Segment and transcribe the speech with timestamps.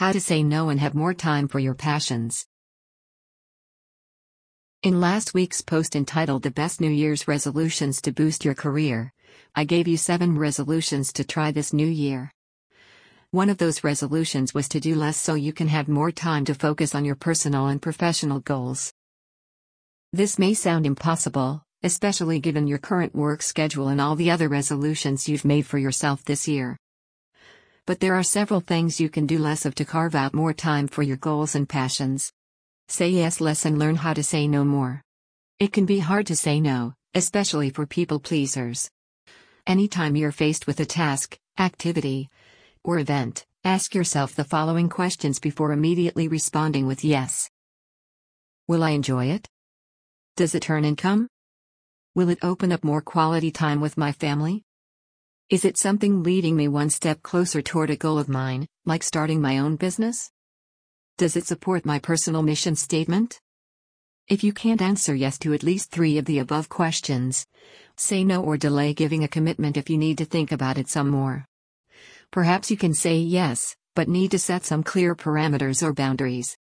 [0.00, 2.46] How to say no and have more time for your passions.
[4.82, 9.12] In last week's post entitled The Best New Year's Resolutions to Boost Your Career,
[9.54, 12.32] I gave you seven resolutions to try this new year.
[13.30, 16.54] One of those resolutions was to do less so you can have more time to
[16.54, 18.94] focus on your personal and professional goals.
[20.14, 25.28] This may sound impossible, especially given your current work schedule and all the other resolutions
[25.28, 26.78] you've made for yourself this year
[27.90, 30.86] but there are several things you can do less of to carve out more time
[30.86, 32.32] for your goals and passions.
[32.86, 35.02] Say yes less and learn how to say no more.
[35.58, 38.88] It can be hard to say no, especially for people pleasers.
[39.66, 42.30] Anytime you're faced with a task, activity,
[42.84, 47.50] or event, ask yourself the following questions before immediately responding with yes.
[48.68, 49.48] Will I enjoy it?
[50.36, 51.26] Does it earn income?
[52.14, 54.62] Will it open up more quality time with my family?
[55.50, 59.40] Is it something leading me one step closer toward a goal of mine, like starting
[59.40, 60.30] my own business?
[61.18, 63.40] Does it support my personal mission statement?
[64.28, 67.48] If you can't answer yes to at least three of the above questions,
[67.96, 71.08] say no or delay giving a commitment if you need to think about it some
[71.08, 71.46] more.
[72.30, 76.56] Perhaps you can say yes, but need to set some clear parameters or boundaries.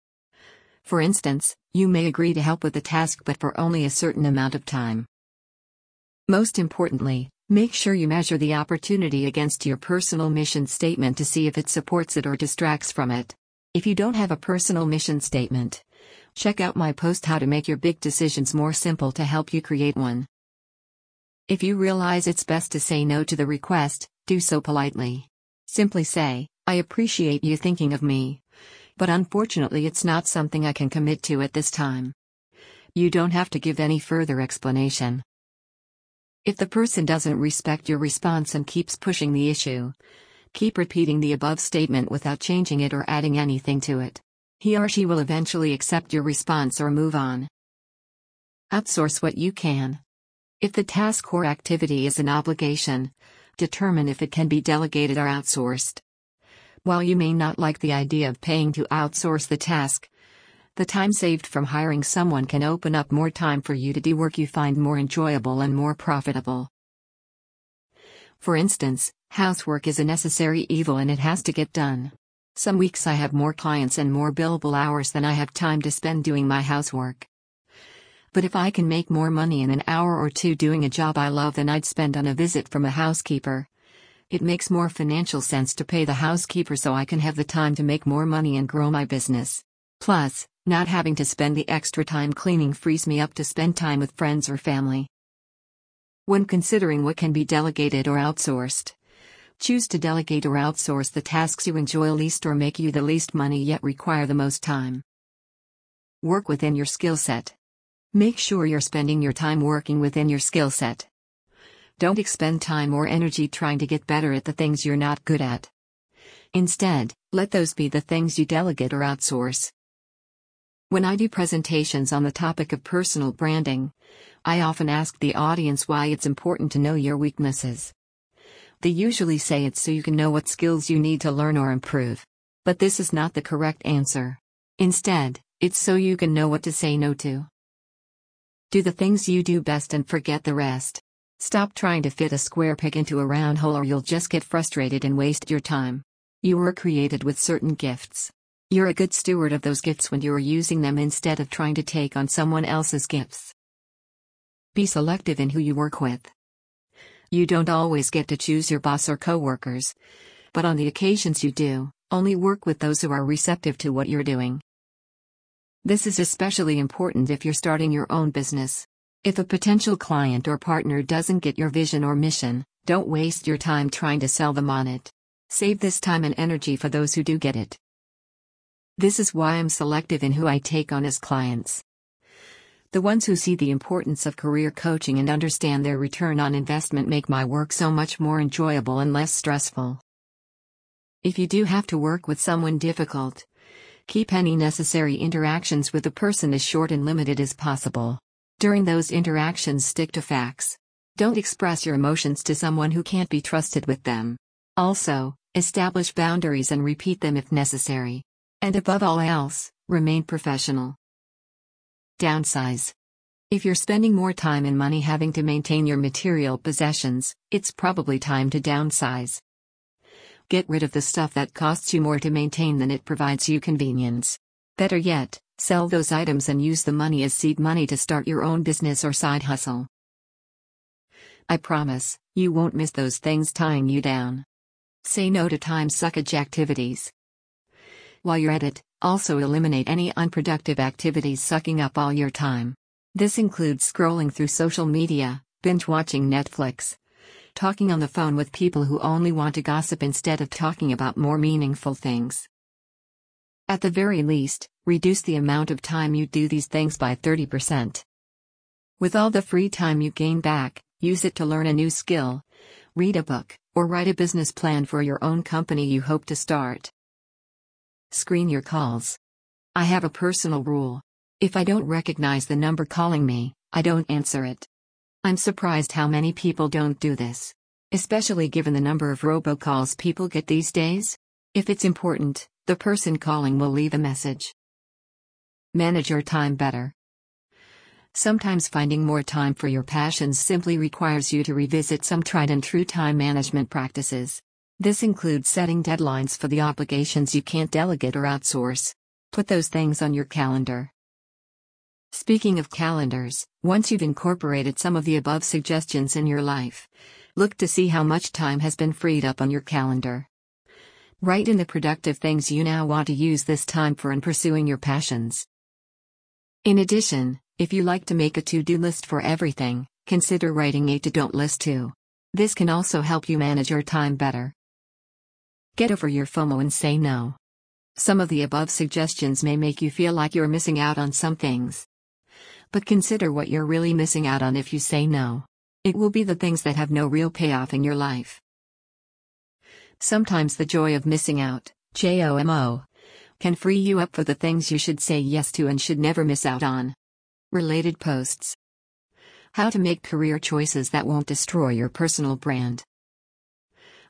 [0.82, 4.24] For instance, you may agree to help with the task but for only a certain
[4.24, 5.04] amount of time.
[6.26, 11.46] Most importantly, Make sure you measure the opportunity against your personal mission statement to see
[11.46, 13.34] if it supports it or distracts from it.
[13.72, 15.82] If you don't have a personal mission statement,
[16.34, 19.62] check out my post How to Make Your Big Decisions More Simple to help you
[19.62, 20.26] create one.
[21.48, 25.26] If you realize it's best to say no to the request, do so politely.
[25.66, 28.42] Simply say, I appreciate you thinking of me.
[28.98, 32.12] But unfortunately, it's not something I can commit to at this time.
[32.94, 35.22] You don't have to give any further explanation.
[36.48, 39.92] If the person doesn't respect your response and keeps pushing the issue,
[40.54, 44.22] keep repeating the above statement without changing it or adding anything to it.
[44.58, 47.48] He or she will eventually accept your response or move on.
[48.72, 49.98] Outsource what you can.
[50.62, 53.12] If the task or activity is an obligation,
[53.58, 56.00] determine if it can be delegated or outsourced.
[56.82, 60.08] While you may not like the idea of paying to outsource the task,
[60.78, 64.16] the time saved from hiring someone can open up more time for you to do
[64.16, 66.68] work you find more enjoyable and more profitable.
[68.38, 72.12] For instance, housework is a necessary evil and it has to get done.
[72.54, 75.90] Some weeks I have more clients and more billable hours than I have time to
[75.90, 77.26] spend doing my housework.
[78.32, 81.18] But if I can make more money in an hour or two doing a job
[81.18, 83.66] I love than I'd spend on a visit from a housekeeper,
[84.30, 87.74] it makes more financial sense to pay the housekeeper so I can have the time
[87.74, 89.64] to make more money and grow my business.
[90.00, 93.98] Plus, not having to spend the extra time cleaning frees me up to spend time
[93.98, 95.08] with friends or family.
[96.26, 98.92] When considering what can be delegated or outsourced,
[99.58, 103.34] choose to delegate or outsource the tasks you enjoy least or make you the least
[103.34, 105.02] money yet require the most time.
[106.22, 107.54] Work within your skill set.
[108.12, 111.08] Make sure you're spending your time working within your skill set.
[111.98, 115.40] Don't expend time or energy trying to get better at the things you're not good
[115.40, 115.70] at.
[116.54, 119.72] Instead, let those be the things you delegate or outsource.
[120.90, 123.92] When I do presentations on the topic of personal branding,
[124.42, 127.92] I often ask the audience why it's important to know your weaknesses.
[128.80, 131.72] They usually say it's so you can know what skills you need to learn or
[131.72, 132.24] improve.
[132.64, 134.38] But this is not the correct answer.
[134.78, 137.46] Instead, it's so you can know what to say no to.
[138.70, 141.02] Do the things you do best and forget the rest.
[141.38, 144.42] Stop trying to fit a square peg into a round hole or you'll just get
[144.42, 146.02] frustrated and waste your time.
[146.40, 148.30] You were created with certain gifts.
[148.70, 151.82] You're a good steward of those gifts when you're using them instead of trying to
[151.82, 153.54] take on someone else's gifts.
[154.74, 156.20] Be selective in who you work with.
[157.30, 159.94] You don't always get to choose your boss or coworkers,
[160.52, 164.06] but on the occasions you do, only work with those who are receptive to what
[164.06, 164.60] you're doing.
[165.86, 168.86] This is especially important if you're starting your own business.
[169.24, 173.56] If a potential client or partner doesn't get your vision or mission, don't waste your
[173.56, 175.10] time trying to sell them on it.
[175.48, 177.78] Save this time and energy for those who do get it.
[178.98, 181.84] This is why I'm selective in who I take on as clients.
[182.90, 187.06] The ones who see the importance of career coaching and understand their return on investment
[187.06, 190.00] make my work so much more enjoyable and less stressful.
[191.22, 193.46] If you do have to work with someone difficult,
[194.08, 198.18] keep any necessary interactions with the person as short and limited as possible.
[198.58, 200.76] During those interactions, stick to facts.
[201.16, 204.36] Don't express your emotions to someone who can't be trusted with them.
[204.76, 208.24] Also, establish boundaries and repeat them if necessary.
[208.60, 210.96] And above all else, remain professional.
[212.18, 212.92] Downsize.
[213.52, 218.18] If you're spending more time and money having to maintain your material possessions, it's probably
[218.18, 219.40] time to downsize.
[220.48, 223.60] Get rid of the stuff that costs you more to maintain than it provides you
[223.60, 224.38] convenience.
[224.76, 228.42] Better yet, sell those items and use the money as seed money to start your
[228.42, 229.86] own business or side hustle.
[231.48, 234.44] I promise, you won't miss those things tying you down.
[235.04, 237.12] Say no to time suckage activities.
[238.22, 242.74] While you're at it, also eliminate any unproductive activities sucking up all your time.
[243.14, 246.96] This includes scrolling through social media, binge watching Netflix,
[247.54, 251.16] talking on the phone with people who only want to gossip instead of talking about
[251.16, 252.48] more meaningful things.
[253.68, 258.02] At the very least, reduce the amount of time you do these things by 30%.
[258.98, 262.42] With all the free time you gain back, use it to learn a new skill,
[262.96, 266.34] read a book, or write a business plan for your own company you hope to
[266.34, 266.90] start.
[268.10, 269.18] Screen your calls.
[269.76, 271.02] I have a personal rule.
[271.42, 274.66] If I don't recognize the number calling me, I don't answer it.
[275.24, 277.52] I'm surprised how many people don't do this.
[277.92, 281.18] Especially given the number of robocalls people get these days.
[281.52, 284.54] If it's important, the person calling will leave a message.
[285.74, 286.94] Manage your time better.
[288.14, 292.64] Sometimes finding more time for your passions simply requires you to revisit some tried and
[292.64, 294.40] true time management practices.
[294.80, 298.94] This includes setting deadlines for the obligations you can't delegate or outsource.
[299.32, 300.92] Put those things on your calendar.
[302.12, 306.88] Speaking of calendars, once you've incorporated some of the above suggestions in your life,
[307.34, 310.28] look to see how much time has been freed up on your calendar.
[311.20, 314.68] Write in the productive things you now want to use this time for in pursuing
[314.68, 315.44] your passions.
[316.64, 320.88] In addition, if you like to make a to do list for everything, consider writing
[320.90, 321.92] a to don't list too.
[322.32, 324.54] This can also help you manage your time better.
[325.78, 327.36] Get over your FOMO and say no.
[327.94, 331.36] Some of the above suggestions may make you feel like you're missing out on some
[331.36, 331.86] things.
[332.72, 335.44] But consider what you're really missing out on if you say no.
[335.84, 338.40] It will be the things that have no real payoff in your life.
[340.00, 342.84] Sometimes the joy of missing out, JOMO,
[343.38, 346.24] can free you up for the things you should say yes to and should never
[346.24, 346.92] miss out on.
[347.52, 348.56] Related posts
[349.52, 352.82] How to make career choices that won't destroy your personal brand.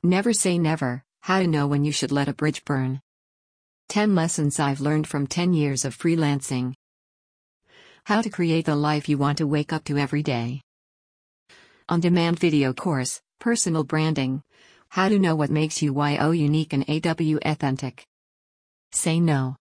[0.02, 3.00] Never say never, how to know when you should let a bridge burn.
[3.90, 6.74] 10 lessons I've learned from 10 years of freelancing.
[8.04, 10.62] How to create the life you want to wake up to every day.
[11.90, 14.42] On demand video course, Personal Branding.
[14.88, 18.06] How to know what makes you YO unique and AW authentic.
[18.92, 19.57] Say no.